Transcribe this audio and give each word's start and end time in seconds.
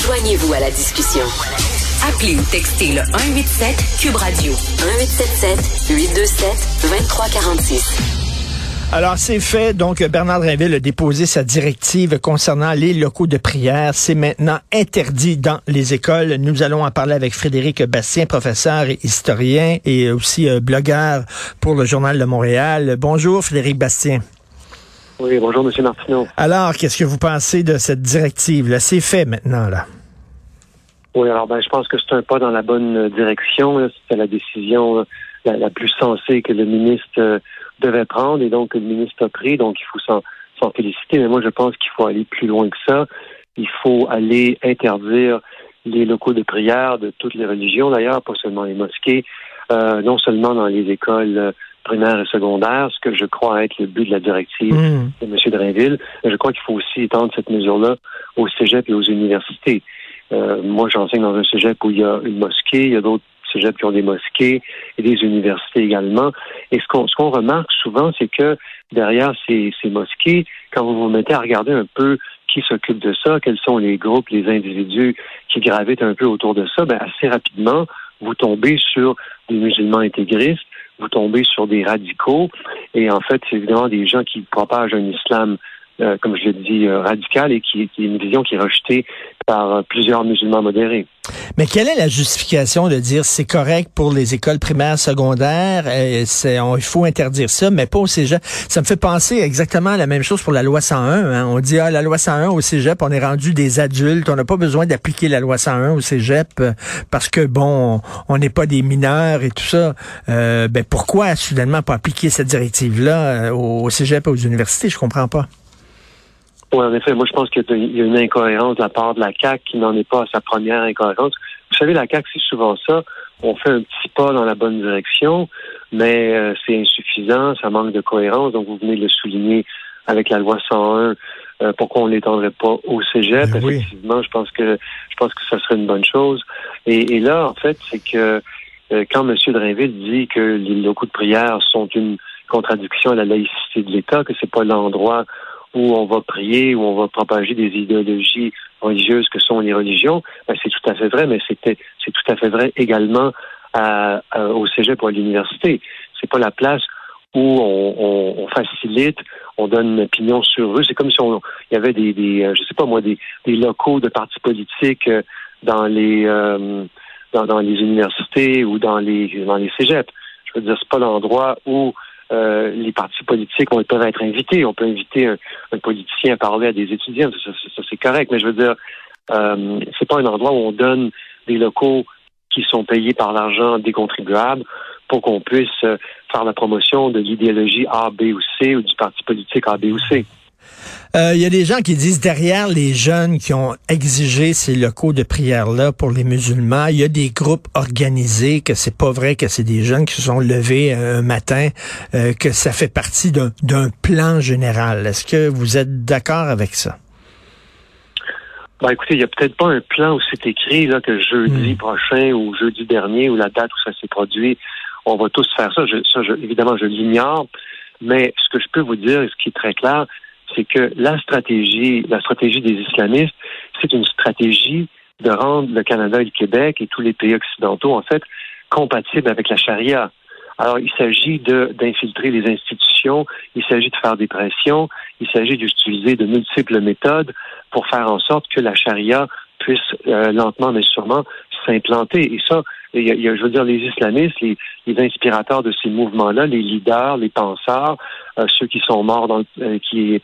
Joignez-vous 0.00 0.52
à 0.52 0.60
la 0.60 0.70
discussion. 0.70 1.24
Appelez 2.08 2.36
ou 2.36 2.42
textez 2.50 2.92
le 2.92 3.02
187 3.12 3.76
Cube 4.00 4.16
Radio 4.16 4.52
1877 4.52 5.88
827 5.90 6.48
2346. 6.82 8.22
Alors, 8.94 9.16
c'est 9.16 9.40
fait. 9.40 9.72
Donc, 9.72 10.02
Bernard 10.02 10.40
Drinville 10.40 10.74
a 10.74 10.80
déposé 10.80 11.24
sa 11.24 11.44
directive 11.44 12.18
concernant 12.18 12.72
les 12.72 12.92
locaux 12.92 13.26
de 13.26 13.38
prière. 13.38 13.94
C'est 13.94 14.14
maintenant 14.14 14.58
interdit 14.70 15.38
dans 15.38 15.60
les 15.66 15.94
écoles. 15.94 16.34
Nous 16.34 16.62
allons 16.62 16.84
en 16.84 16.90
parler 16.90 17.14
avec 17.14 17.32
Frédéric 17.32 17.82
Bastien, 17.84 18.26
professeur 18.26 18.90
et 18.90 18.98
historien 19.02 19.78
et 19.86 20.10
aussi 20.10 20.46
euh, 20.46 20.60
blogueur 20.60 21.24
pour 21.60 21.74
le 21.74 21.86
Journal 21.86 22.18
de 22.18 22.24
Montréal. 22.24 22.96
Bonjour, 22.98 23.42
Frédéric 23.42 23.78
Bastien. 23.78 24.20
Oui, 25.22 25.38
bonjour, 25.38 25.64
M. 25.64 25.84
Martineau. 25.84 26.26
Alors, 26.36 26.72
qu'est-ce 26.72 26.98
que 26.98 27.04
vous 27.04 27.16
pensez 27.16 27.62
de 27.62 27.78
cette 27.78 28.02
directive-là? 28.02 28.80
C'est 28.80 29.00
fait 29.00 29.24
maintenant, 29.24 29.68
là. 29.68 29.86
Oui, 31.14 31.28
alors 31.28 31.46
ben, 31.46 31.60
je 31.60 31.68
pense 31.68 31.86
que 31.86 31.96
c'est 31.96 32.16
un 32.16 32.22
pas 32.22 32.40
dans 32.40 32.50
la 32.50 32.62
bonne 32.62 33.08
direction. 33.10 33.88
C'est 34.10 34.16
la 34.16 34.26
décision 34.26 35.06
la, 35.44 35.70
plus 35.70 35.90
sensée 36.00 36.42
que 36.42 36.52
le 36.52 36.64
ministre 36.64 37.06
euh, 37.18 37.38
devait 37.78 38.04
prendre 38.04 38.42
et 38.42 38.48
donc 38.48 38.74
le 38.74 38.80
ministre 38.80 39.24
a 39.24 39.28
pris. 39.28 39.56
Donc, 39.56 39.76
il 39.78 39.84
faut 39.92 40.00
s'en 40.00 40.70
féliciter. 40.72 41.20
Mais 41.20 41.28
moi, 41.28 41.40
je 41.40 41.50
pense 41.50 41.76
qu'il 41.76 41.92
faut 41.96 42.06
aller 42.06 42.24
plus 42.24 42.48
loin 42.48 42.68
que 42.68 42.78
ça. 42.88 43.06
Il 43.56 43.68
faut 43.84 44.08
aller 44.10 44.58
interdire 44.64 45.38
les 45.84 46.04
locaux 46.04 46.32
de 46.32 46.42
prière 46.42 46.98
de 46.98 47.12
toutes 47.16 47.34
les 47.34 47.46
religions, 47.46 47.90
d'ailleurs, 47.90 48.22
pas 48.22 48.34
seulement 48.42 48.64
les 48.64 48.74
mosquées, 48.74 49.24
euh, 49.70 50.02
non 50.02 50.18
seulement 50.18 50.54
dans 50.54 50.66
les 50.66 50.90
écoles 50.90 51.54
primaires 51.82 52.20
et 52.20 52.26
secondaires, 52.26 52.88
ce 52.92 53.00
que 53.00 53.14
je 53.14 53.24
crois 53.24 53.64
être 53.64 53.78
le 53.78 53.86
but 53.86 54.06
de 54.06 54.10
la 54.10 54.20
directive 54.20 54.74
mmh. 54.74 55.10
de 55.20 55.26
M. 55.26 55.36
Drainville. 55.46 55.98
Je 56.24 56.36
crois 56.36 56.52
qu'il 56.52 56.62
faut 56.62 56.74
aussi 56.74 57.02
étendre 57.02 57.32
cette 57.34 57.50
mesure-là 57.50 57.96
aux 58.36 58.48
cégeps 58.48 58.88
et 58.88 58.94
aux 58.94 59.02
universités. 59.02 59.82
Euh, 60.32 60.62
moi, 60.62 60.88
j'enseigne 60.88 61.22
dans 61.22 61.34
un 61.34 61.44
cégep 61.44 61.82
où 61.84 61.90
il 61.90 61.98
y 61.98 62.04
a 62.04 62.20
une 62.24 62.38
mosquée, 62.38 62.84
il 62.84 62.92
y 62.92 62.96
a 62.96 63.00
d'autres 63.00 63.24
cégeps 63.52 63.76
qui 63.76 63.84
ont 63.84 63.92
des 63.92 64.02
mosquées 64.02 64.62
et 64.96 65.02
des 65.02 65.22
universités 65.22 65.80
également. 65.80 66.32
Et 66.70 66.78
ce 66.78 66.86
qu'on 66.88 67.06
ce 67.06 67.14
qu'on 67.14 67.30
remarque 67.30 67.70
souvent, 67.82 68.12
c'est 68.18 68.28
que 68.28 68.56
derrière 68.92 69.32
ces, 69.46 69.72
ces 69.82 69.90
mosquées, 69.90 70.46
quand 70.72 70.84
vous 70.84 71.02
vous 71.02 71.08
mettez 71.08 71.34
à 71.34 71.40
regarder 71.40 71.72
un 71.72 71.86
peu 71.94 72.18
qui 72.52 72.62
s'occupe 72.62 72.98
de 72.98 73.14
ça, 73.24 73.40
quels 73.40 73.58
sont 73.58 73.78
les 73.78 73.96
groupes, 73.96 74.28
les 74.30 74.46
individus 74.46 75.16
qui 75.48 75.60
gravitent 75.60 76.02
un 76.02 76.14
peu 76.14 76.26
autour 76.26 76.54
de 76.54 76.66
ça, 76.76 76.84
ben 76.84 76.98
assez 76.98 77.28
rapidement, 77.28 77.86
vous 78.20 78.34
tombez 78.34 78.78
sur 78.78 79.16
des 79.48 79.56
musulmans 79.56 79.98
intégristes, 79.98 80.66
vous 80.98 81.08
tombez 81.08 81.44
sur 81.44 81.66
des 81.66 81.84
radicaux, 81.84 82.48
et 82.94 83.10
en 83.10 83.20
fait, 83.20 83.40
c'est 83.48 83.56
évidemment 83.56 83.88
des 83.88 84.06
gens 84.06 84.24
qui 84.24 84.42
propagent 84.42 84.94
un 84.94 85.10
islam 85.10 85.58
euh, 86.00 86.16
comme 86.20 86.36
je 86.36 86.44
l'ai 86.44 86.52
dit, 86.54 86.86
euh, 86.86 87.00
radical 87.00 87.52
et 87.52 87.60
qui, 87.60 87.88
qui, 87.88 88.02
est 88.02 88.06
une 88.06 88.16
vision 88.16 88.42
qui 88.42 88.54
est 88.54 88.58
rejetée 88.58 89.04
par 89.46 89.72
euh, 89.72 89.82
plusieurs 89.88 90.24
musulmans 90.24 90.62
modérés. 90.62 91.06
Mais 91.58 91.66
quelle 91.66 91.86
est 91.86 91.96
la 91.96 92.08
justification 92.08 92.88
de 92.88 92.96
dire 92.96 93.24
c'est 93.24 93.44
correct 93.44 93.90
pour 93.94 94.12
les 94.12 94.34
écoles 94.34 94.58
primaires, 94.58 94.98
secondaires, 94.98 95.84
c'est, 96.24 96.56
il 96.56 96.82
faut 96.82 97.04
interdire 97.04 97.50
ça, 97.50 97.70
mais 97.70 97.86
pas 97.86 97.98
au 97.98 98.06
cégep? 98.06 98.40
Ça 98.42 98.80
me 98.80 98.86
fait 98.86 98.96
penser 98.96 99.36
exactement 99.36 99.90
à 99.90 99.96
la 99.96 100.06
même 100.06 100.22
chose 100.22 100.42
pour 100.42 100.52
la 100.52 100.62
loi 100.62 100.80
101. 100.80 100.98
Hein. 100.98 101.46
On 101.46 101.60
dit, 101.60 101.78
ah, 101.78 101.90
la 101.90 102.02
loi 102.02 102.18
101 102.18 102.48
au 102.48 102.60
cégep, 102.60 103.02
on 103.02 103.10
est 103.10 103.24
rendu 103.24 103.54
des 103.54 103.78
adultes, 103.78 104.28
on 104.30 104.36
n'a 104.36 104.44
pas 104.44 104.56
besoin 104.56 104.86
d'appliquer 104.86 105.28
la 105.28 105.40
loi 105.40 105.58
101 105.58 105.92
au 105.92 106.00
cégep 106.00 106.48
parce 107.10 107.28
que, 107.28 107.46
bon, 107.46 108.00
on 108.28 108.38
n'est 108.38 108.50
pas 108.50 108.66
des 108.66 108.82
mineurs 108.82 109.42
et 109.44 109.50
tout 109.50 109.64
ça. 109.64 109.94
Euh, 110.28 110.66
ben, 110.68 110.82
pourquoi 110.82 111.36
soudainement 111.36 111.82
pas 111.82 111.94
appliquer 111.94 112.30
cette 112.30 112.48
directive-là 112.48 113.54
au 113.54 113.90
cégep 113.90 114.26
et 114.26 114.30
aux 114.30 114.36
universités? 114.36 114.88
Je 114.88 114.98
comprends 114.98 115.28
pas. 115.28 115.46
Oui, 116.72 116.84
en 116.84 116.94
effet, 116.94 117.14
moi 117.14 117.26
je 117.28 117.32
pense 117.32 117.50
qu'il 117.50 117.64
y 117.68 118.00
a 118.00 118.04
une 118.04 118.16
incohérence 118.16 118.76
de 118.76 118.82
la 118.82 118.88
part 118.88 119.14
de 119.14 119.20
la 119.20 119.32
CAC 119.32 119.62
qui 119.64 119.76
n'en 119.76 119.94
est 119.94 120.08
pas 120.08 120.22
à 120.22 120.26
sa 120.32 120.40
première 120.40 120.82
incohérence. 120.82 121.34
Vous 121.70 121.76
savez, 121.76 121.92
la 121.92 122.06
CAC, 122.06 122.24
c'est 122.32 122.42
souvent 122.42 122.76
ça. 122.86 123.02
On 123.42 123.56
fait 123.56 123.70
un 123.70 123.82
petit 123.82 124.08
pas 124.14 124.32
dans 124.32 124.44
la 124.44 124.54
bonne 124.54 124.80
direction, 124.80 125.48
mais 125.90 126.32
euh, 126.32 126.54
c'est 126.64 126.78
insuffisant, 126.80 127.54
ça 127.56 127.70
manque 127.70 127.92
de 127.92 128.00
cohérence. 128.00 128.52
Donc, 128.52 128.66
vous 128.66 128.76
venez 128.76 128.96
de 128.96 129.02
le 129.02 129.08
souligner 129.08 129.64
avec 130.06 130.28
la 130.28 130.38
loi 130.38 130.58
101. 130.70 131.14
Euh, 131.62 131.72
pourquoi 131.76 132.02
on 132.02 132.06
l'étendrait 132.06 132.50
pas 132.50 132.76
au 132.84 133.02
cégep 133.12 133.50
ben 133.50 133.58
Effectivement, 133.58 134.22
je 134.22 134.28
pense 134.30 134.50
que 134.50 134.78
je 135.10 135.16
pense 135.16 135.34
que 135.34 135.42
ça 135.48 135.58
serait 135.60 135.76
une 135.76 135.86
bonne 135.86 136.04
chose. 136.04 136.42
Et, 136.86 137.20
là, 137.20 137.48
en 137.48 137.54
fait, 137.54 137.76
c'est 137.90 138.02
que 138.02 138.42
euh, 138.92 139.04
quand 139.10 139.28
M. 139.28 139.36
Drainville 139.48 139.98
dit 139.98 140.28
que 140.28 140.40
les 140.40 140.80
locaux 140.80 141.06
de 141.06 141.10
prière 141.10 141.58
sont 141.70 141.86
une 141.94 142.16
contradiction 142.48 143.12
à 143.12 143.14
la 143.14 143.24
laïcité 143.24 143.82
de 143.82 143.90
l'État, 143.90 144.24
que 144.24 144.32
c'est 144.40 144.50
pas 144.50 144.64
l'endroit 144.64 145.24
où 145.74 145.94
on 145.94 146.06
va 146.06 146.20
prier, 146.20 146.74
où 146.74 146.82
on 146.82 146.94
va 146.94 147.08
propager 147.08 147.54
des 147.54 147.68
idéologies 147.68 148.52
religieuses 148.80 149.28
que 149.28 149.38
sont 149.38 149.60
les 149.60 149.72
religions, 149.72 150.22
ben 150.46 150.56
c'est 150.62 150.68
tout 150.68 150.90
à 150.90 150.94
fait 150.94 151.08
vrai, 151.08 151.26
mais 151.26 151.38
c'était 151.46 151.78
c'est 152.04 152.10
tout 152.10 152.32
à 152.32 152.36
fait 152.36 152.48
vrai 152.48 152.72
également 152.76 153.32
à, 153.72 154.22
au 154.50 154.66
cégep 154.66 155.02
ou 155.02 155.06
à 155.06 155.12
l'université. 155.12 155.80
C'est 156.20 156.28
pas 156.28 156.38
la 156.38 156.50
place 156.50 156.82
où 157.34 157.40
on, 157.40 158.46
facilite, 158.48 159.18
on 159.56 159.66
donne 159.66 159.92
une 159.92 160.00
opinion 160.02 160.42
sur 160.42 160.78
eux. 160.78 160.82
C'est 160.86 160.94
comme 160.94 161.10
si 161.10 161.20
on, 161.20 161.40
il 161.70 161.74
y 161.74 161.76
avait 161.76 161.94
des, 161.94 162.12
des 162.12 162.44
euh, 162.44 162.54
je 162.54 162.62
sais 162.64 162.74
pas 162.74 162.84
moi, 162.84 163.00
des, 163.00 163.18
locaux 163.46 164.00
de 164.00 164.08
partis 164.08 164.40
politiques 164.40 165.08
euh, 165.08 165.22
dans 165.62 165.86
les 165.86 166.26
euh, 166.26 166.84
dans, 167.32 167.46
dans, 167.46 167.60
les 167.60 167.80
universités 167.80 168.64
ou 168.64 168.78
dans 168.78 168.98
les 168.98 169.44
dans 169.46 169.56
les 169.56 169.70
cégeps. 169.78 170.12
Je 170.44 170.60
veux 170.60 170.66
dire, 170.66 170.76
c'est 170.78 170.88
pas 170.90 170.98
l'endroit 170.98 171.56
où 171.64 171.94
euh, 172.32 172.70
les 172.70 172.92
partis 172.92 173.24
politiques 173.24 173.72
on, 173.72 173.82
peuvent 173.82 174.02
être 174.02 174.22
invités. 174.22 174.64
On 174.64 174.74
peut 174.74 174.86
inviter 174.86 175.26
un, 175.26 175.78
politicien 175.78 176.34
à 176.34 176.36
parler 176.36 176.68
à 176.68 176.72
des 176.72 176.92
étudiants, 176.92 177.30
ça, 177.44 177.82
c'est 177.88 177.96
correct. 177.96 178.30
Mais 178.30 178.38
je 178.38 178.46
veux 178.46 178.52
dire, 178.52 178.74
euh, 179.30 179.80
c'est 179.98 180.08
pas 180.08 180.18
un 180.18 180.26
endroit 180.26 180.52
où 180.52 180.56
on 180.56 180.72
donne 180.72 181.10
des 181.46 181.58
locaux 181.58 182.04
qui 182.50 182.62
sont 182.62 182.84
payés 182.84 183.14
par 183.14 183.32
l'argent 183.32 183.78
des 183.78 183.92
contribuables 183.92 184.64
pour 185.08 185.22
qu'on 185.22 185.40
puisse 185.40 185.68
euh, 185.84 185.98
faire 186.30 186.44
la 186.44 186.52
promotion 186.52 187.10
de 187.10 187.18
l'idéologie 187.18 187.86
A, 187.90 188.10
B 188.10 188.22
ou 188.34 188.40
C 188.58 188.76
ou 188.76 188.82
du 188.82 188.94
parti 188.96 189.22
politique 189.24 189.68
A, 189.68 189.76
B 189.76 189.86
ou 189.86 189.98
C. 189.98 190.24
Il 191.14 191.20
euh, 191.20 191.34
y 191.34 191.44
a 191.44 191.50
des 191.50 191.64
gens 191.64 191.78
qui 191.78 191.94
disent 191.94 192.20
derrière 192.20 192.68
les 192.68 192.94
jeunes 192.94 193.38
qui 193.38 193.52
ont 193.52 193.74
exigé 193.88 194.54
ces 194.54 194.74
locaux 194.74 195.12
de 195.12 195.22
prière-là 195.22 195.92
pour 195.92 196.10
les 196.10 196.24
musulmans, 196.24 196.86
il 196.86 196.96
y 196.96 197.04
a 197.04 197.08
des 197.08 197.30
groupes 197.30 197.68
organisés, 197.74 198.62
que 198.62 198.74
c'est 198.74 198.96
pas 198.96 199.10
vrai 199.10 199.36
que 199.36 199.46
c'est 199.48 199.62
des 199.62 199.82
jeunes 199.82 200.06
qui 200.06 200.14
se 200.14 200.22
sont 200.22 200.40
levés 200.40 200.94
euh, 200.94 201.18
un 201.18 201.22
matin, 201.22 201.68
euh, 202.14 202.32
que 202.32 202.52
ça 202.52 202.72
fait 202.72 202.92
partie 202.92 203.30
d'un 203.30 203.90
plan 204.02 204.40
général. 204.40 205.06
Est-ce 205.06 205.26
que 205.26 205.48
vous 205.48 205.76
êtes 205.76 206.04
d'accord 206.04 206.48
avec 206.48 206.74
ça? 206.74 206.98
Ben, 208.80 208.90
écoutez, 208.90 209.14
il 209.14 209.18
n'y 209.18 209.24
a 209.24 209.28
peut-être 209.28 209.56
pas 209.56 209.68
un 209.68 209.80
plan 209.80 210.16
où 210.16 210.20
c'est 210.30 210.46
écrit 210.46 210.86
là, 210.86 211.00
que 211.00 211.20
jeudi 211.20 211.74
hmm. 211.74 211.76
prochain 211.76 212.32
ou 212.32 212.54
jeudi 212.56 212.84
dernier 212.84 213.28
ou 213.28 213.36
la 213.36 213.48
date 213.48 213.70
où 213.70 213.90
ça 213.90 213.96
s'est 214.00 214.08
produit, 214.08 214.58
on 215.06 215.16
va 215.16 215.28
tous 215.28 215.46
faire 215.56 215.72
ça. 215.74 215.84
ça 216.12 216.20
évidemment, 216.42 216.76
je 216.76 216.86
l'ignore. 216.86 217.46
Mais 218.00 218.34
ce 218.36 218.48
que 218.56 218.62
je 218.62 218.68
peux 218.72 218.80
vous 218.80 218.96
dire, 218.96 219.22
et 219.22 219.28
ce 219.28 219.36
qui 219.40 219.50
est 219.50 219.52
très 219.52 219.74
clair, 219.74 220.06
c'est 220.54 220.64
que 220.64 220.92
la 220.96 221.18
stratégie, 221.18 222.02
la 222.08 222.20
stratégie 222.20 222.60
des 222.60 222.74
islamistes, 222.74 223.34
c'est 223.80 223.92
une 223.92 224.04
stratégie 224.04 224.88
de 225.20 225.30
rendre 225.30 225.72
le 225.72 225.82
Canada 225.82 226.20
et 226.20 226.24
le 226.24 226.30
Québec 226.30 226.80
et 226.80 226.86
tous 226.86 227.00
les 227.00 227.12
pays 227.12 227.34
occidentaux, 227.34 227.94
en 227.94 228.02
fait, 228.02 228.22
compatibles 228.70 229.30
avec 229.30 229.48
la 229.48 229.56
charia. 229.56 230.10
Alors, 230.58 230.78
il 230.78 230.90
s'agit 230.96 231.38
d'infiltrer 231.38 232.30
les 232.30 232.50
institutions, 232.50 233.26
il 233.54 233.64
s'agit 233.64 233.90
de 233.90 233.96
faire 233.96 234.16
des 234.16 234.26
pressions, 234.26 234.88
il 235.20 235.28
s'agit 235.30 235.56
d'utiliser 235.56 236.14
de 236.16 236.26
multiples 236.26 236.80
méthodes 236.80 237.32
pour 237.70 237.86
faire 237.86 238.10
en 238.10 238.18
sorte 238.18 238.46
que 238.54 238.60
la 238.60 238.74
charia 238.74 239.28
puisse 239.58 239.80
euh, 240.06 240.32
lentement 240.32 240.72
mais 240.72 240.82
sûrement 240.82 241.24
s'implanter. 241.64 242.34
Et 242.34 242.38
ça, 242.48 242.62
je 242.94 243.42
veux 243.42 243.50
dire, 243.50 243.64
les 243.64 243.78
islamistes, 243.78 244.40
les, 244.40 244.56
inspirateurs 244.98 245.62
de 245.62 245.72
ces 245.82 245.88
mouvements-là, 245.88 246.46
les 246.46 246.60
leaders, 246.60 247.16
les 247.16 247.28
penseurs, 247.28 247.96
euh, 248.38 248.46
ceux 248.58 248.66
qui 248.66 248.80
sont 248.80 249.02
morts, 249.02 249.28
dans 249.28 249.42
euh, 249.60 249.78
qui, 249.78 250.20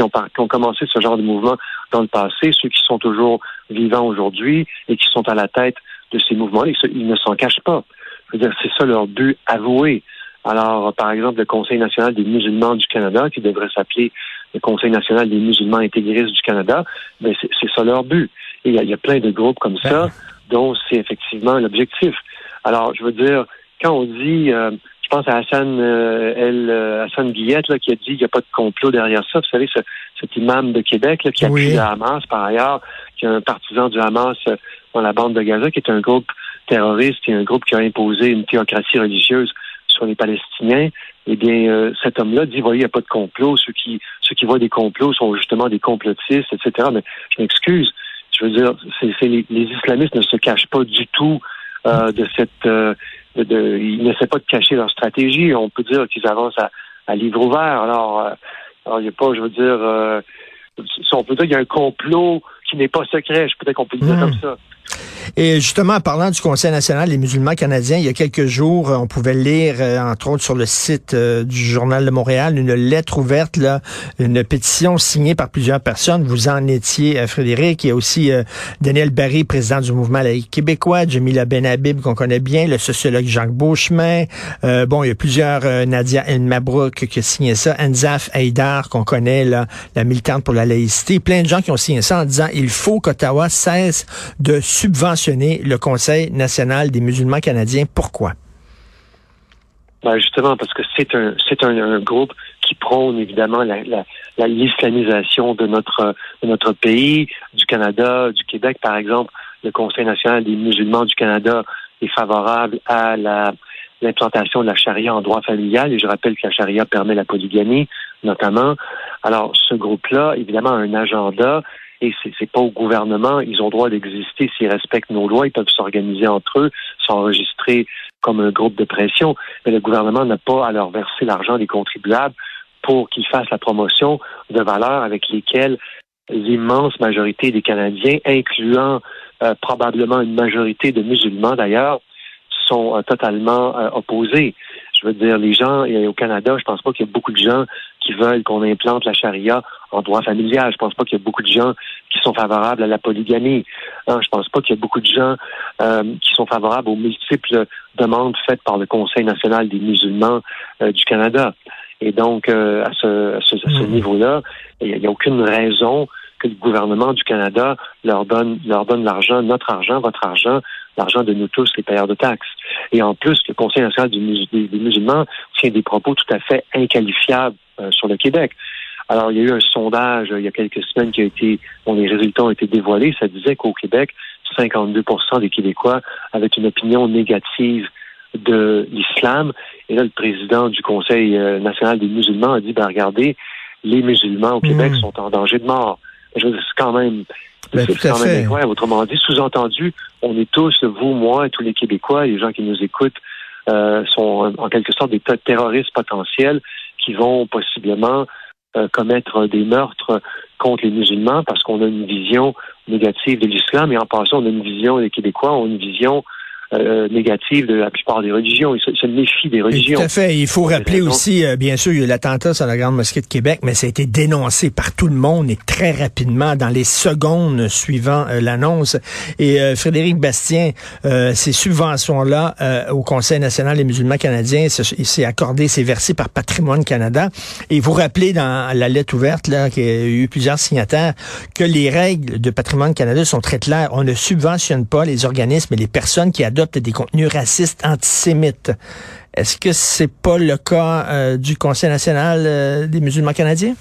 ont, 0.00 0.10
qui 0.34 0.40
ont 0.40 0.48
commencé 0.48 0.86
ce 0.92 1.00
genre 1.00 1.16
de 1.16 1.22
mouvement 1.22 1.56
dans 1.92 2.00
le 2.00 2.08
passé, 2.08 2.50
ceux 2.52 2.68
qui 2.68 2.80
sont 2.84 2.98
toujours 2.98 3.40
vivants 3.70 4.06
aujourd'hui 4.06 4.66
et 4.88 4.96
qui 4.96 5.06
sont 5.12 5.28
à 5.28 5.34
la 5.34 5.48
tête 5.48 5.76
de 6.12 6.18
ces 6.18 6.34
mouvements-là, 6.34 6.72
ils, 6.90 7.06
ne 7.06 7.16
s'en 7.16 7.34
cachent 7.34 7.60
pas. 7.64 7.84
Je 8.28 8.36
veux 8.36 8.42
dire, 8.42 8.54
c'est 8.62 8.70
ça 8.78 8.84
leur 8.84 9.06
but 9.06 9.36
avoué. 9.46 10.02
Alors, 10.44 10.94
par 10.94 11.10
exemple, 11.10 11.38
le 11.38 11.44
Conseil 11.44 11.78
national 11.78 12.14
des 12.14 12.24
musulmans 12.24 12.74
du 12.74 12.86
Canada, 12.86 13.28
qui 13.30 13.40
devrait 13.40 13.68
s'appeler 13.74 14.12
le 14.54 14.60
Conseil 14.60 14.90
national 14.90 15.28
des 15.28 15.36
musulmans 15.36 15.78
intégristes 15.78 16.32
du 16.32 16.40
Canada, 16.40 16.84
ben 17.20 17.34
c'est 17.40 17.70
ça 17.74 17.84
leur 17.84 18.04
but. 18.04 18.30
Il 18.68 18.88
y, 18.88 18.92
a 18.92 18.96
plein 18.96 19.18
de 19.18 19.30
groupes 19.30 19.58
comme 19.58 19.78
ça. 19.78 20.06
Ben 20.06 20.10
dont 20.50 20.74
c'est 20.88 20.96
effectivement 20.96 21.58
l'objectif. 21.58 22.14
Alors, 22.64 22.94
je 22.94 23.04
veux 23.04 23.12
dire, 23.12 23.44
quand 23.82 23.92
on 23.92 24.04
dit, 24.04 24.52
euh, 24.52 24.70
je 25.02 25.08
pense 25.08 25.26
à 25.28 25.38
Hassan, 25.38 25.78
euh, 25.80 26.34
El, 26.36 26.70
euh, 26.70 27.04
Hassan 27.04 27.30
Guillette, 27.32 27.68
là, 27.68 27.78
qui 27.78 27.92
a 27.92 27.94
dit 27.94 28.04
qu'il 28.04 28.18
n'y 28.18 28.24
a 28.24 28.28
pas 28.28 28.40
de 28.40 28.46
complot 28.52 28.90
derrière 28.90 29.22
ça. 29.32 29.40
Vous 29.40 29.48
savez, 29.50 29.68
ce, 29.72 29.80
cet 30.20 30.36
imam 30.36 30.72
de 30.72 30.80
Québec 30.80 31.24
là, 31.24 31.32
qui 31.32 31.44
a 31.44 31.48
appuie 31.48 31.72
le 31.72 31.78
Hamas, 31.78 32.24
par 32.26 32.44
ailleurs, 32.44 32.80
qui 33.16 33.26
est 33.26 33.28
un 33.28 33.40
partisan 33.40 33.88
du 33.88 34.00
Hamas 34.00 34.36
dans 34.94 35.00
la 35.00 35.12
bande 35.12 35.34
de 35.34 35.42
Gaza, 35.42 35.70
qui 35.70 35.78
est 35.78 35.90
un 35.90 36.00
groupe 36.00 36.30
terroriste 36.66 37.20
et 37.26 37.32
un 37.32 37.44
groupe 37.44 37.64
qui 37.64 37.74
a 37.74 37.78
imposé 37.78 38.28
une 38.28 38.44
théocratie 38.44 38.98
religieuse 38.98 39.52
sur 39.86 40.04
les 40.04 40.14
Palestiniens. 40.14 40.90
Eh 41.26 41.36
bien, 41.36 41.92
cet 42.02 42.18
homme-là 42.18 42.46
dit, 42.46 42.60
voyez, 42.60 42.78
il 42.78 42.80
n'y 42.80 42.86
a 42.86 42.90
pas 42.90 43.00
de 43.00 43.06
complot. 43.06 43.56
Ceux 43.58 43.72
qui, 43.72 44.00
ceux 44.22 44.34
qui 44.34 44.46
voient 44.46 44.58
des 44.58 44.70
complots 44.70 45.12
sont 45.12 45.34
justement 45.34 45.68
des 45.68 45.78
complotistes, 45.78 46.52
etc. 46.52 46.88
Mais 46.92 47.02
je 47.36 47.42
m'excuse 47.42 47.92
Je 48.38 48.44
veux 48.44 48.50
dire, 48.50 48.74
les, 49.02 49.46
islamistes 49.50 50.14
ne 50.14 50.22
se 50.22 50.36
cachent 50.36 50.68
pas 50.68 50.84
du 50.84 51.06
tout 51.08 51.40
euh, 51.86 52.12
de 52.12 52.26
cette. 52.36 52.66
Euh, 52.66 52.94
de, 53.36 53.78
ils 53.78 54.02
n'essaient 54.02 54.26
pas 54.26 54.38
de 54.38 54.44
cacher 54.44 54.74
leur 54.74 54.90
stratégie. 54.90 55.54
On 55.54 55.68
peut 55.68 55.82
dire 55.82 56.06
qu'ils 56.08 56.26
avancent 56.26 56.58
à, 56.58 56.70
à 57.06 57.16
livre 57.16 57.44
ouvert. 57.44 57.82
Alors, 57.82 58.20
euh, 58.20 58.30
alors 58.86 59.00
il 59.00 59.04
n'y 59.04 59.08
a 59.08 59.12
pas, 59.12 59.34
je 59.34 59.40
veux 59.40 59.48
dire, 59.48 59.62
euh, 59.64 60.20
on 61.12 61.24
peut 61.24 61.34
dire 61.34 61.44
qu'il 61.44 61.52
y 61.52 61.56
a 61.56 61.60
un 61.60 61.64
complot 61.64 62.42
qui 62.68 62.76
n'est 62.76 62.88
pas 62.88 63.04
secret. 63.06 63.48
Je 63.48 63.54
peut-être 63.58 63.76
qu'on 63.76 63.86
peut 63.86 63.98
le 64.00 64.06
dire 64.06 64.20
comme 64.20 64.34
ça. 64.34 64.56
Et 65.36 65.60
justement, 65.60 65.94
en 65.94 66.00
parlant 66.00 66.30
du 66.30 66.40
Conseil 66.40 66.70
national 66.70 67.08
des 67.08 67.18
musulmans 67.18 67.54
canadiens, 67.54 67.98
il 67.98 68.04
y 68.04 68.08
a 68.08 68.12
quelques 68.12 68.46
jours, 68.46 68.90
on 68.90 69.06
pouvait 69.06 69.34
lire, 69.34 69.76
euh, 69.80 70.00
entre 70.00 70.28
autres 70.28 70.42
sur 70.42 70.54
le 70.54 70.66
site 70.66 71.14
euh, 71.14 71.44
du 71.44 71.56
Journal 71.56 72.04
de 72.04 72.10
Montréal, 72.10 72.58
une 72.58 72.74
lettre 72.74 73.18
ouverte, 73.18 73.56
là, 73.56 73.80
une 74.18 74.42
pétition 74.44 74.98
signée 74.98 75.34
par 75.34 75.48
plusieurs 75.48 75.80
personnes. 75.80 76.24
Vous 76.24 76.48
en 76.48 76.66
étiez, 76.66 77.18
euh, 77.18 77.26
Frédéric. 77.26 77.84
Il 77.84 77.88
y 77.88 77.90
a 77.90 77.94
aussi 77.94 78.30
Daniel 78.80 79.10
Barry, 79.10 79.44
président 79.44 79.80
du 79.80 79.92
mouvement 79.92 80.20
laïque 80.20 80.50
québécois, 80.50 81.06
Jamila 81.06 81.44
Benhabib, 81.44 82.00
qu'on 82.00 82.14
connaît 82.14 82.40
bien, 82.40 82.66
le 82.66 82.78
sociologue 82.78 83.26
Jacques 83.26 83.52
Beauchemin. 83.52 84.24
bon, 84.62 85.04
il 85.04 85.08
y 85.08 85.10
a 85.10 85.14
plusieurs, 85.14 85.62
Nadia 85.86 86.24
El 86.26 86.40
Mabrouk 86.42 87.06
qui 87.06 87.18
a 87.18 87.22
signé 87.22 87.54
ça, 87.54 87.76
Anzaf 87.78 88.30
Haïdar, 88.32 88.88
qu'on 88.88 89.04
connaît, 89.04 89.44
là, 89.44 89.66
la 89.94 90.04
militante 90.04 90.44
pour 90.44 90.54
la 90.54 90.66
laïcité. 90.66 91.20
Plein 91.20 91.42
de 91.42 91.48
gens 91.48 91.62
qui 91.62 91.70
ont 91.70 91.76
signé 91.76 92.02
ça 92.02 92.20
en 92.20 92.24
disant, 92.24 92.48
il 92.52 92.68
faut 92.68 93.00
qu'Ottawa 93.00 93.48
cesse 93.48 94.06
de 94.40 94.60
subventionner 94.60 95.17
le 95.26 95.76
Conseil 95.76 96.30
national 96.30 96.90
des 96.90 97.00
musulmans 97.00 97.40
canadiens. 97.40 97.84
Pourquoi? 97.92 98.32
Ben 100.04 100.16
justement, 100.18 100.56
parce 100.56 100.72
que 100.72 100.82
c'est 100.96 101.12
un, 101.14 101.34
c'est 101.48 101.64
un, 101.64 101.98
groupe 102.00 102.32
qui 102.60 102.74
prône 102.76 103.18
évidemment 103.18 103.64
la, 103.64 103.82
la, 103.82 104.46
l'islamisation 104.46 105.54
de 105.54 105.66
notre, 105.66 106.14
de 106.42 106.48
notre 106.48 106.72
pays, 106.72 107.28
du 107.54 107.66
Canada, 107.66 108.30
du 108.30 108.44
Québec, 108.44 108.78
par 108.80 108.96
exemple. 108.96 109.32
Le 109.64 109.72
Conseil 109.72 110.04
national 110.04 110.44
des 110.44 110.54
musulmans 110.54 111.04
du 111.04 111.14
Canada 111.14 111.64
est 112.00 112.14
favorable 112.14 112.78
à 112.86 113.16
la, 113.16 113.52
l'implantation 114.00 114.62
de 114.62 114.66
la 114.66 114.76
charia 114.76 115.14
en 115.14 115.20
droit 115.20 115.42
familial, 115.42 115.92
et 115.92 115.98
je 115.98 116.06
rappelle 116.06 116.36
que 116.36 116.46
la 116.46 116.52
charia 116.52 116.84
permet 116.84 117.14
la 117.14 117.24
polygamie, 117.24 117.88
notamment. 118.22 118.76
Alors, 119.22 119.52
ce 119.56 119.74
groupe-là, 119.74 120.34
évidemment, 120.36 120.70
a 120.70 120.76
un 120.76 120.94
agenda 120.94 121.62
et 122.00 122.14
c'est, 122.22 122.50
pas 122.50 122.60
au 122.60 122.70
gouvernement. 122.70 123.40
Ils 123.40 123.60
ont 123.60 123.70
droit 123.70 123.90
d'exister 123.90 124.50
s'ils 124.56 124.70
respectent 124.70 125.10
nos 125.10 125.28
lois. 125.28 125.46
Ils 125.46 125.52
peuvent 125.52 125.68
s'organiser 125.68 126.26
entre 126.28 126.60
eux, 126.60 126.70
s'enregistrer 127.06 127.86
comme 128.20 128.40
un 128.40 128.50
groupe 128.50 128.76
de 128.76 128.84
pression. 128.84 129.34
Mais 129.66 129.72
le 129.72 129.80
gouvernement 129.80 130.24
n'a 130.24 130.38
pas 130.38 130.66
à 130.66 130.72
leur 130.72 130.90
verser 130.90 131.24
l'argent 131.24 131.58
des 131.58 131.66
contribuables 131.66 132.34
pour 132.82 133.08
qu'ils 133.10 133.26
fassent 133.26 133.50
la 133.50 133.58
promotion 133.58 134.20
de 134.50 134.62
valeurs 134.62 135.02
avec 135.02 135.28
lesquelles 135.28 135.78
l'immense 136.30 136.98
majorité 137.00 137.50
des 137.50 137.62
Canadiens, 137.62 138.18
incluant 138.24 139.00
euh, 139.42 139.54
probablement 139.60 140.20
une 140.20 140.34
majorité 140.34 140.92
de 140.92 141.02
musulmans 141.02 141.56
d'ailleurs, 141.56 142.00
sont 142.66 142.96
euh, 142.96 143.02
totalement 143.02 143.76
euh, 143.78 143.88
opposés. 143.92 144.54
Je 145.00 145.06
veux 145.06 145.12
dire, 145.12 145.38
les 145.38 145.52
gens, 145.52 145.84
au 145.84 146.12
Canada, 146.12 146.56
je 146.58 146.64
pense 146.64 146.82
pas 146.82 146.92
qu'il 146.92 147.06
y 147.06 147.08
a 147.08 147.12
beaucoup 147.12 147.32
de 147.32 147.38
gens 147.38 147.64
qui 148.00 148.12
veulent 148.14 148.42
qu'on 148.42 148.62
implante 148.62 149.04
la 149.04 149.12
charia 149.12 149.62
en 149.92 150.02
droit 150.02 150.22
familial. 150.22 150.72
Je 150.72 150.76
pense 150.76 150.94
pas 150.94 151.04
qu'il 151.04 151.18
y 151.18 151.20
a 151.20 151.24
beaucoup 151.24 151.42
de 151.42 151.48
gens 151.48 151.74
qui 152.10 152.18
sont 152.20 152.34
favorables 152.34 152.82
à 152.82 152.86
la 152.86 152.98
polygamie. 152.98 153.64
Hein, 154.06 154.18
je 154.22 154.28
pense 154.28 154.48
pas 154.48 154.60
qu'il 154.60 154.74
y 154.74 154.78
a 154.78 154.80
beaucoup 154.80 155.00
de 155.00 155.06
gens 155.06 155.36
euh, 155.82 156.02
qui 156.20 156.32
sont 156.34 156.46
favorables 156.46 156.88
aux 156.88 156.96
multiples 156.96 157.66
demandes 157.96 158.36
faites 158.48 158.62
par 158.62 158.78
le 158.78 158.86
Conseil 158.86 159.24
national 159.24 159.68
des 159.68 159.78
musulmans 159.78 160.40
euh, 160.82 160.92
du 160.92 161.04
Canada. 161.04 161.54
Et 162.00 162.12
donc, 162.12 162.48
euh, 162.48 162.84
à 162.84 162.92
ce, 162.94 163.36
à 163.36 163.40
ce, 163.40 163.82
hmm. 163.82 163.90
niveau-là, 163.90 164.42
il 164.80 164.98
n'y 164.98 165.06
a, 165.06 165.10
aucune 165.10 165.42
raison 165.42 166.08
que 166.38 166.46
le 166.46 166.54
gouvernement 166.54 167.12
du 167.12 167.24
Canada 167.24 167.76
leur 168.04 168.24
donne 168.24 168.60
leur 168.64 168.86
donne 168.86 169.04
l'argent, 169.04 169.42
notre 169.42 169.72
argent, 169.72 170.00
votre 170.00 170.24
argent, 170.24 170.60
l'argent 170.98 171.22
de 171.22 171.32
nous 171.32 171.48
tous, 171.48 171.72
les 171.76 171.82
payeurs 171.82 172.06
de 172.06 172.14
taxes. 172.14 172.48
Et 172.92 173.02
en 173.02 173.14
plus, 173.14 173.40
le 173.48 173.54
Conseil 173.54 173.82
national 173.82 174.10
des, 174.10 174.78
musulmans 174.78 175.24
tient 175.58 175.70
des 175.70 175.82
propos 175.82 176.14
tout 176.14 176.34
à 176.34 176.38
fait 176.40 176.64
inqualifiables 176.74 177.56
sur 177.90 178.08
le 178.08 178.16
Québec. 178.16 178.52
Alors, 179.08 179.32
il 179.32 179.38
y 179.38 179.40
a 179.40 179.44
eu 179.44 179.52
un 179.52 179.60
sondage 179.60 180.28
il 180.36 180.42
y 180.42 180.48
a 180.48 180.50
quelques 180.50 180.82
semaines 180.84 181.12
qui 181.12 181.22
a 181.22 181.24
été, 181.24 181.58
dont 181.86 181.94
les 181.94 182.08
résultats 182.08 182.44
ont 182.44 182.50
été 182.50 182.66
dévoilés. 182.66 183.14
Ça 183.18 183.26
disait 183.26 183.56
qu'au 183.56 183.72
Québec, 183.72 184.10
52% 184.58 185.40
des 185.40 185.48
Québécois 185.48 186.00
avaient 186.32 186.48
une 186.48 186.66
opinion 186.66 187.08
négative 187.08 187.88
de 188.34 188.86
l'islam. 188.90 189.52
Et 189.88 189.94
là, 189.94 190.02
le 190.02 190.10
président 190.10 190.68
du 190.68 190.82
Conseil 190.82 191.36
euh, 191.36 191.58
national 191.58 191.98
des 191.98 192.06
musulmans 192.06 192.54
a 192.54 192.60
dit, 192.60 192.72
ben 192.72 192.86
regardez, 192.86 193.36
les 193.84 194.02
musulmans 194.02 194.56
au 194.56 194.60
Québec 194.60 194.92
hmm. 194.92 195.00
sont 195.00 195.20
en 195.20 195.30
danger 195.30 195.58
de 195.58 195.66
mort. 195.66 195.98
C'est 196.36 196.42
quand 196.76 196.92
même, 196.92 197.24
ben, 197.72 197.86
c'est 197.86 198.08
quand 198.08 198.24
même 198.24 198.44
incroyable. 198.44 198.72
Autrement 198.72 199.04
dit, 199.04 199.18
sous-entendu, 199.18 199.92
on 200.22 200.36
est 200.38 200.50
tous, 200.50 200.82
vous, 200.84 201.12
moi, 201.12 201.48
tous 201.50 201.62
les 201.62 201.74
Québécois, 201.74 202.26
les 202.26 202.38
gens 202.38 202.52
qui 202.52 202.62
nous 202.62 202.76
écoutent, 202.82 203.18
euh, 203.68 204.04
sont 204.06 204.54
en 204.56 204.68
quelque 204.68 204.92
sorte 204.92 205.10
des 205.10 205.20
terroristes 205.20 205.92
potentiels 205.94 206.60
qui 207.04 207.12
vont 207.12 207.46
possiblement 207.46 208.26
euh, 208.76 208.88
commettre 208.92 209.46
des 209.46 209.64
meurtres 209.64 210.22
contre 210.58 210.84
les 210.84 210.90
musulmans 210.90 211.42
parce 211.44 211.62
qu'on 211.62 211.82
a 211.82 211.86
une 211.86 212.06
vision 212.06 212.54
négative 212.86 213.40
de 213.40 213.46
l'islam 213.46 213.92
et 213.92 213.98
en 213.98 214.06
passant, 214.06 214.38
on 214.38 214.46
a 214.46 214.48
une 214.48 214.62
vision, 214.62 214.96
les 214.98 215.10
Québécois 215.10 215.52
ont 215.52 215.66
une 215.66 215.76
vision 215.76 216.24
euh, 216.74 217.08
négative 217.08 217.66
de 217.66 217.76
la 217.76 217.90
plupart 217.90 218.20
des 218.20 218.30
religions. 218.30 218.74
Ils 218.74 218.80
se, 218.80 219.06
méfient 219.06 219.48
des 219.48 219.62
religions. 219.62 219.98
tout 219.98 220.04
à 220.04 220.08
fait. 220.08 220.36
Il 220.36 220.46
faut 220.46 220.64
rappeler 220.64 221.00
aussi, 221.00 221.42
euh, 221.42 221.56
bien 221.56 221.78
sûr, 221.78 221.92
il 221.92 222.00
y 222.00 222.02
a 222.02 222.04
eu 222.04 222.06
l'attentat 222.06 222.52
sur 222.52 222.66
la 222.66 222.76
Grande 222.76 222.94
Mosquée 222.94 223.22
de 223.22 223.26
Québec, 223.26 223.60
mais 223.62 223.72
ça 223.72 223.86
a 223.86 223.88
été 223.88 224.04
dénoncé 224.04 224.68
par 224.68 224.92
tout 224.94 225.06
le 225.06 225.14
monde 225.14 225.50
et 225.50 225.56
très 225.64 225.92
rapidement 225.92 226.56
dans 226.56 226.68
les 226.68 226.84
secondes 226.84 227.68
suivant 227.68 228.26
euh, 228.28 228.42
l'annonce. 228.42 228.98
Et 229.38 229.58
Frédéric 229.76 230.18
Bastien, 230.18 230.72
ces 231.04 231.52
subventions-là 231.52 232.90
au 232.90 233.02
Conseil 233.02 233.40
national 233.40 233.76
des 233.76 233.84
musulmans 233.84 234.16
canadiens, 234.16 234.66
il 234.98 235.06
s'est 235.06 235.24
accordé, 235.24 235.68
c'est 235.68 235.82
versé 235.82 236.12
par 236.12 236.28
Patrimoine 236.28 236.84
Canada. 236.84 237.30
Et 237.70 237.80
vous 237.80 237.92
rappelez 237.92 238.32
dans 238.32 238.76
la 238.76 238.88
lettre 238.88 239.14
ouverte, 239.14 239.48
là, 239.48 239.70
qu'il 239.70 239.84
y 239.84 239.88
a 239.88 240.06
eu 240.06 240.28
plusieurs 240.28 240.58
signataires, 240.58 241.14
que 241.54 241.64
les 241.64 241.88
règles 241.88 242.40
de 242.40 242.50
Patrimoine 242.50 242.94
Canada 242.94 243.24
sont 243.24 243.40
très 243.40 243.58
claires. 243.58 243.88
On 243.92 244.04
ne 244.04 244.14
subventionne 244.14 244.84
pas 244.84 245.04
les 245.04 245.24
organismes 245.24 245.74
et 245.74 245.78
les 245.78 245.86
personnes 245.86 246.30
qui 246.30 246.44
adoptent 246.44 246.57
des 246.66 246.92
contenus 246.92 247.28
racistes, 247.32 247.84
antisémites. 247.84 248.72
Est-ce 249.34 249.56
que 249.58 249.72
c'est 249.72 250.10
pas 250.10 250.38
le 250.38 250.56
cas 250.56 251.06
euh, 251.08 251.36
du 251.36 251.56
Conseil 251.56 251.90
national 251.90 252.44
euh, 252.44 252.86
des 252.86 253.00
musulmans 253.00 253.32
canadiens? 253.32 253.74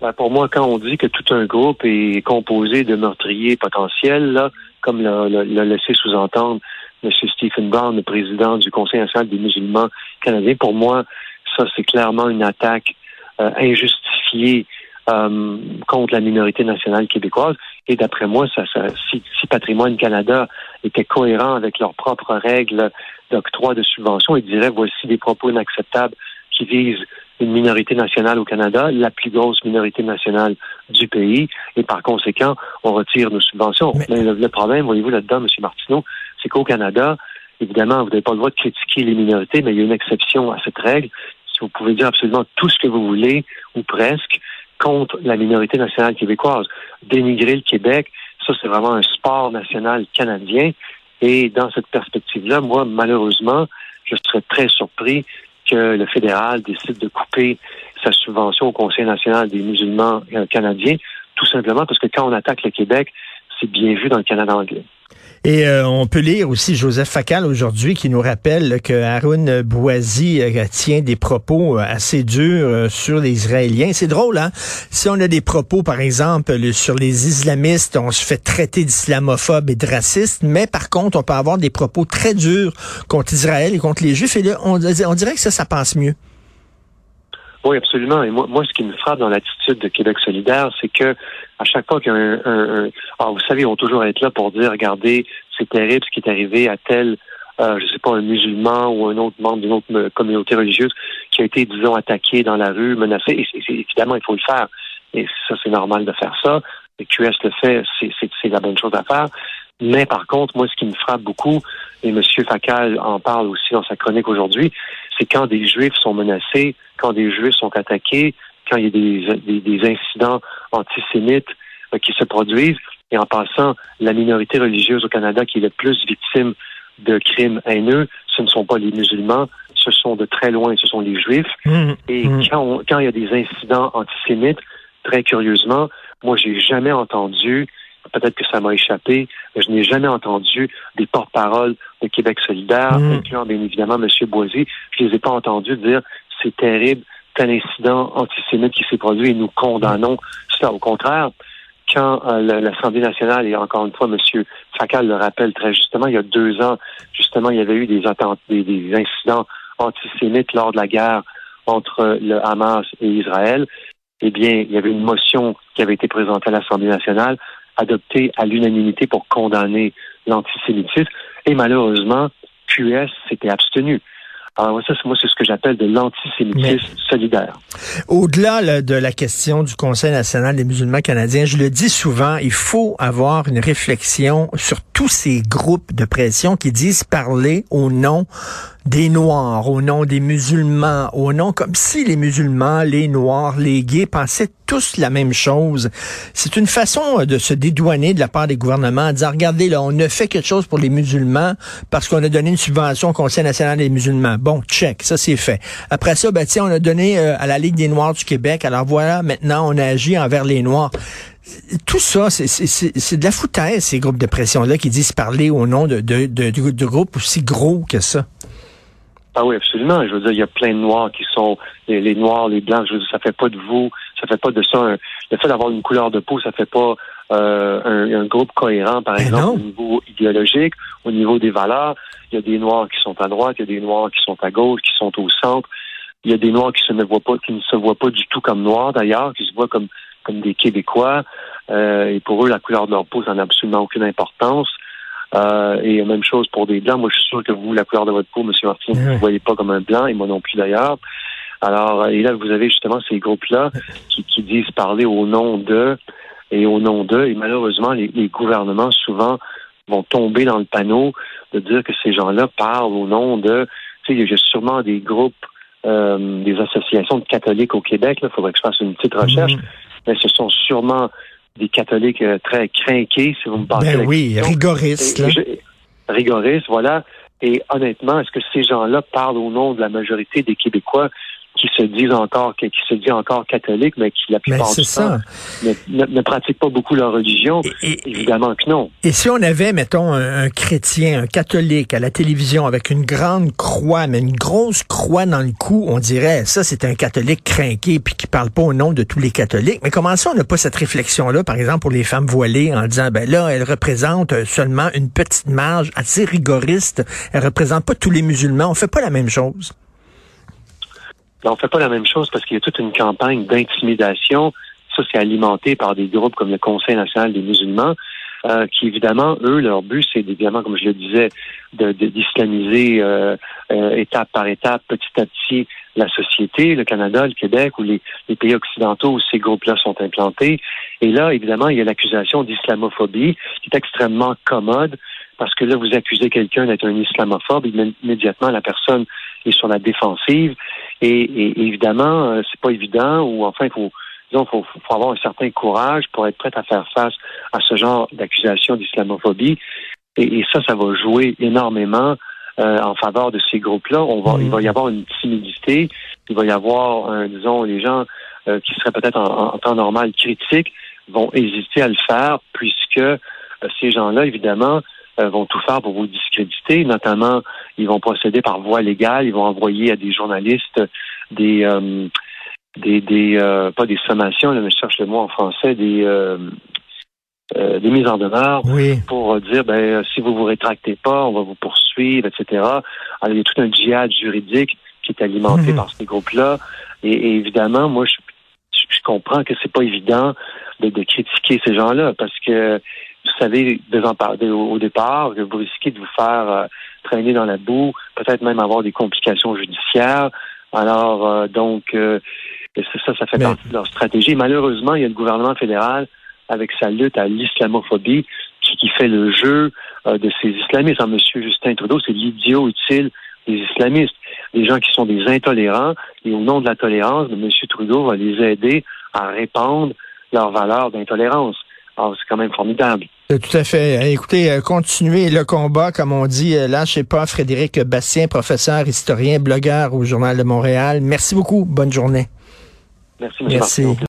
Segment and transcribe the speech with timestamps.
[0.00, 4.50] Ben, pour moi, quand on dit que tout un groupe est composé de meurtriers potentiels,
[4.80, 6.60] comme l'a laissé sous-entendre
[7.04, 7.10] M.
[7.34, 9.88] Stephen Brown, le président du Conseil national des musulmans
[10.20, 11.04] canadiens, pour moi,
[11.56, 12.94] ça, c'est clairement une attaque
[13.40, 14.66] euh, injustifiée
[15.88, 17.56] contre la minorité nationale québécoise.
[17.88, 20.48] Et d'après moi, ça, ça, si, si, Patrimoine Canada
[20.84, 22.90] était cohérent avec leurs propres règles
[23.30, 26.14] d'octroi de subventions, ils diraient voici des propos inacceptables
[26.52, 27.04] qui visent
[27.40, 30.54] une minorité nationale au Canada, la plus grosse minorité nationale
[30.90, 33.92] du pays, et par conséquent, on retire nos subventions.
[34.08, 35.46] Mais, le, problème, voyez-vous là-dedans, M.
[35.60, 36.04] Martineau,
[36.40, 37.16] c'est qu'au Canada,
[37.60, 39.92] évidemment, vous n'avez pas le droit de critiquer les minorités, mais il y a une
[39.92, 41.08] exception à cette règle.
[41.52, 44.40] Si vous pouvez dire absolument tout ce que vous voulez, ou presque,
[44.82, 46.66] contre la minorité nationale québécoise.
[47.04, 48.10] Dénigrer le Québec,
[48.44, 50.72] ça, c'est vraiment un sport national canadien.
[51.20, 53.68] Et dans cette perspective-là, moi, malheureusement,
[54.04, 55.24] je serais très surpris
[55.70, 57.58] que le fédéral décide de couper
[58.02, 60.96] sa subvention au Conseil national des musulmans euh, canadiens,
[61.36, 63.12] tout simplement parce que quand on attaque le Québec,
[63.60, 64.82] c'est bien vu dans le Canada anglais.
[65.44, 70.40] Et euh, on peut lire aussi Joseph Facal aujourd'hui qui nous rappelle que Haroun Bouazi
[70.40, 73.90] euh, tient des propos euh, assez durs sur les Israéliens.
[73.92, 74.52] C'est drôle, hein?
[74.92, 79.68] Si on a des propos, par exemple, sur les islamistes, on se fait traiter d'islamophobe
[79.70, 82.72] et de raciste, mais par contre, on peut avoir des propos très durs
[83.08, 84.36] contre Israël et contre les Juifs.
[84.36, 86.14] Et là, on, on dirait que ça, ça passe mieux.
[87.64, 88.22] Oui, absolument.
[88.22, 91.14] Et moi, moi, ce qui me frappe dans l'attitude de Québec solidaire, c'est que
[91.58, 92.88] à chaque fois qu'il y a un, un,
[93.20, 95.26] ah, vous savez, ils vont toujours être là pour dire, regardez,
[95.56, 97.16] c'est terrible ce qui est arrivé à tel,
[97.60, 100.92] euh, je sais pas, un musulman ou un autre membre d'une autre communauté religieuse
[101.30, 103.30] qui a été, disons, attaqué dans la rue, menacé.
[103.30, 104.66] Et, évidemment, il faut le faire.
[105.14, 106.60] Et ça, c'est normal de faire ça.
[106.98, 107.82] Et QS le fait,
[108.40, 109.26] c'est la bonne chose à faire.
[109.80, 111.60] Mais par contre, moi, ce qui me frappe beaucoup,
[112.02, 112.20] et M.
[112.48, 114.72] Facal en parle aussi dans sa chronique aujourd'hui,
[115.22, 118.34] c'est quand des Juifs sont menacés, quand des Juifs sont attaqués,
[118.68, 120.40] quand il y a des, des, incidents
[120.72, 121.48] antisémites
[121.94, 122.78] euh, qui se produisent.
[123.10, 126.54] Et en passant, la minorité religieuse au Canada qui est la plus victime
[126.98, 130.86] de crimes haineux, ce ne sont pas les musulmans, ce sont de très loin, ce
[130.86, 131.46] sont les Juifs.
[131.66, 131.92] Mmh.
[132.08, 132.48] et mmh.
[132.50, 134.58] quand, quand il y a des incidents antisémites,
[135.04, 135.88] très curieusement,
[136.24, 137.66] moi, j'ai jamais entendu
[138.12, 142.98] peut-être que ça m'a échappé, mais je n'ai jamais entendu des porte-paroles de Québec solidaire,
[142.98, 143.12] mmh.
[143.12, 144.08] incluant bien évidemment M.
[144.28, 144.66] Boisy.
[144.90, 146.02] Je ne les ai pas entendus dire
[146.42, 147.02] c'est terrible,
[147.34, 150.18] tel incident antisémite qui s'est produit et nous condamnons
[150.48, 150.72] cela.
[150.72, 151.30] Au contraire,
[151.92, 154.44] quand euh, l'Assemblée nationale, et encore une fois, M.
[154.78, 156.78] Facal le rappelle très justement, il y a deux ans,
[157.12, 158.02] justement, il y avait eu des,
[158.48, 159.46] des, des incidents
[159.78, 161.22] antisémites lors de la guerre
[161.66, 163.66] entre le Hamas et Israël.
[164.20, 167.38] Eh bien, il y avait une motion qui avait été présentée à l'Assemblée nationale
[167.76, 169.92] adopté à l'unanimité pour condamner
[170.26, 171.10] l'antisémitisme.
[171.46, 172.28] Et malheureusement,
[172.68, 174.00] QS s'était abstenu.
[174.56, 177.54] Alors ça, moi, c'est ce que j'appelle de l'antisémitisme solidaire.
[178.06, 182.52] Au-delà de la question du Conseil national des musulmans canadiens, je le dis souvent, il
[182.52, 188.26] faut avoir une réflexion sur tous ces groupes de pression qui disent parler au nom
[188.86, 193.84] des Noirs, au nom des musulmans, au nom comme si les musulmans, les Noirs, les
[193.84, 195.90] gays pensaient tous la même chose.
[196.34, 199.68] C'est une façon euh, de se dédouaner de la part des gouvernements en disant, regardez,
[199.68, 201.54] là, on a fait quelque chose pour les musulmans
[201.90, 204.36] parce qu'on a donné une subvention au Conseil national des musulmans.
[204.38, 205.60] Bon, check, ça c'est fait.
[205.90, 208.64] Après ça, ben, on a donné euh, à la Ligue des Noirs du Québec.
[208.64, 210.90] Alors voilà, maintenant, on agit envers les Noirs
[211.86, 215.88] tout ça, c'est de la foutaise, ces groupes de pression-là qui disent parler au nom
[215.88, 218.26] de, de, de, de, groupes aussi gros que ça.
[219.34, 220.06] Ah oui, absolument.
[220.06, 221.56] Je veux dire, il y a plein de noirs qui sont
[221.88, 222.86] les, noirs, les blancs.
[222.86, 224.78] Je veux dire, ça fait pas de vous, ça fait pas de ça.
[224.78, 224.96] Un,
[225.30, 226.96] le fait d'avoir une couleur de peau, ça fait pas
[227.32, 230.74] euh, un, un, groupe cohérent, par exemple, au niveau idéologique,
[231.04, 231.94] au niveau des valeurs.
[232.30, 234.22] Il y a des noirs qui sont à droite, il y a des noirs qui
[234.22, 235.68] sont à gauche, qui sont au centre.
[236.24, 238.10] Il y a des noirs qui se ne voient pas, qui ne se voient pas
[238.10, 239.88] du tout comme noirs d'ailleurs, qui se voient comme
[240.22, 241.24] comme des Québécois.
[241.70, 244.68] Euh, et pour eux, la couleur de leur peau, ça n'a absolument aucune importance.
[245.34, 247.00] Euh, et même chose pour des blancs.
[247.00, 248.50] Moi, je suis sûr que vous, la couleur de votre peau, M.
[248.64, 250.98] Martin, vous ne voyez pas comme un blanc, et moi non plus d'ailleurs.
[251.62, 253.70] Alors, et là, vous avez justement ces groupes-là
[254.08, 255.96] qui, qui, disent parler au nom d'eux
[256.50, 257.28] et au nom d'eux.
[257.28, 259.38] Et malheureusement, les, les, gouvernements, souvent,
[259.88, 261.12] vont tomber dans le panneau
[261.52, 263.66] de dire que ces gens-là parlent au nom de...
[264.04, 265.46] Tu sais, il y a sûrement des groupes,
[265.86, 268.18] euh, des associations de catholiques au Québec.
[268.22, 269.54] Il faudrait que je fasse une petite recherche.
[269.54, 270.06] Mm-hmm.
[270.08, 271.10] Mais ce sont sûrement
[271.58, 273.96] des catholiques euh, très crainqués, si vous me passez.
[273.96, 275.22] Ben oui, rigoristes.
[276.08, 277.04] rigoristes, voilà.
[277.40, 281.10] Et honnêtement, est-ce que ces gens-là parlent au nom de la majorité des Québécois?
[281.62, 285.18] Qui se disent encore, qui se dit encore catholiques, mais qui la plupart du temps
[285.62, 287.62] ne, ne, pratiquent pas beaucoup leur religion.
[287.82, 288.90] Évidemment que non.
[289.04, 293.52] Et si on avait, mettons, un, chrétien, un catholique à la télévision avec une grande
[293.56, 298.00] croix, mais une grosse croix dans le cou, on dirait, ça, c'est un catholique craqué
[298.00, 299.80] puis qui parle pas au nom de tous les catholiques.
[299.84, 302.86] Mais comment ça, on n'a pas cette réflexion-là, par exemple, pour les femmes voilées, en
[302.88, 307.04] disant, ben là, elles représentent seulement une petite marge assez rigoriste.
[307.32, 308.68] Elles représentent pas tous les musulmans.
[308.68, 309.72] On fait pas la même chose.
[311.44, 314.52] On on fait pas la même chose parce qu'il y a toute une campagne d'intimidation.
[314.96, 317.94] Ça, c'est alimenté par des groupes comme le Conseil national des musulmans,
[318.44, 321.28] euh, qui évidemment, eux, leur but, c'est évidemment, comme je le disais,
[321.72, 323.36] d'islamiser euh,
[323.70, 328.00] euh, étape par étape, petit à petit, la société, le Canada, le Québec ou les,
[328.28, 330.60] les pays occidentaux où ces groupes-là sont implantés.
[331.00, 334.98] Et là, évidemment, il y a l'accusation d'islamophobie qui est extrêmement commode
[335.38, 339.06] parce que là, vous accusez quelqu'un d'être un islamophobe, immédiatement, la personne
[339.50, 340.54] est sur la défensive.
[341.00, 343.90] Et, évidemment, euh, c'est pas évident, ou enfin, il faut,
[344.30, 347.14] disons, faut, faut, avoir un certain courage pour être prêt à faire face
[347.52, 349.58] à ce genre d'accusation d'islamophobie.
[350.16, 352.16] Et, ça, ça va jouer énormément
[352.60, 354.02] euh, en faveur de ces groupes-là.
[354.02, 355.88] On va, il va y avoir une timidité,
[356.28, 358.04] il va y avoir, disons, les gens
[358.48, 360.72] euh, qui seraient peut-être en, temps normal critiques
[361.08, 363.00] vont hésiter à le faire, puisque
[363.80, 364.80] ces gens-là, évidemment,
[365.20, 366.84] euh, vont tout faire pour vous discréditer.
[366.84, 367.42] Notamment,
[367.76, 369.26] ils vont procéder par voie légale.
[369.26, 370.80] Ils vont envoyer à des journalistes
[371.30, 372.08] des euh,
[372.78, 376.06] des, des euh, pas des sommations, là, mais je cherche le mot en français, des
[377.54, 378.62] des mises en demeure
[379.06, 382.62] pour dire ben si vous vous rétractez pas, on va vous poursuivre, etc.
[382.62, 382.82] Alors,
[383.28, 385.76] il y a tout un djihad juridique qui est alimenté mhm.
[385.76, 386.58] par ces groupes-là.
[387.02, 388.14] Et, évidemment, moi, je,
[388.88, 390.34] je comprends que c'est pas évident
[390.80, 392.80] de, de critiquer ces gens-là parce que
[393.24, 393.80] vous savez,
[394.50, 396.66] au, au départ, que vous risquez de vous faire euh,
[397.04, 400.30] traîner dans la boue, peut-être même avoir des complications judiciaires.
[400.72, 402.18] Alors, euh, donc, euh,
[402.76, 404.34] ça, ça fait partie de leur stratégie.
[404.34, 406.08] Malheureusement, il y a le gouvernement fédéral
[406.48, 408.26] avec sa lutte à l'islamophobie
[408.60, 409.72] qui, qui, fait le jeu
[410.06, 411.00] de ces islamistes.
[411.00, 411.16] M.
[411.34, 413.10] Justin Trudeau, c'est l'idiot utile
[413.46, 414.14] des islamistes,
[414.54, 417.48] des gens qui sont des intolérants, et au nom de la tolérance, M.
[417.68, 419.94] Trudeau va les aider à répandre
[420.32, 421.56] leurs valeurs d'intolérance.
[421.96, 423.04] Alors, c'est quand même formidable.
[423.30, 423.98] Euh, tout à fait.
[423.98, 426.54] Euh, écoutez, euh, continuez le combat, comme on dit.
[426.54, 431.00] Là, je sais pas, Frédéric Bastien, professeur, historien, blogueur au Journal de Montréal.
[431.02, 431.64] Merci beaucoup.
[431.64, 432.28] Bonne journée.
[433.20, 433.96] Merci, Merci.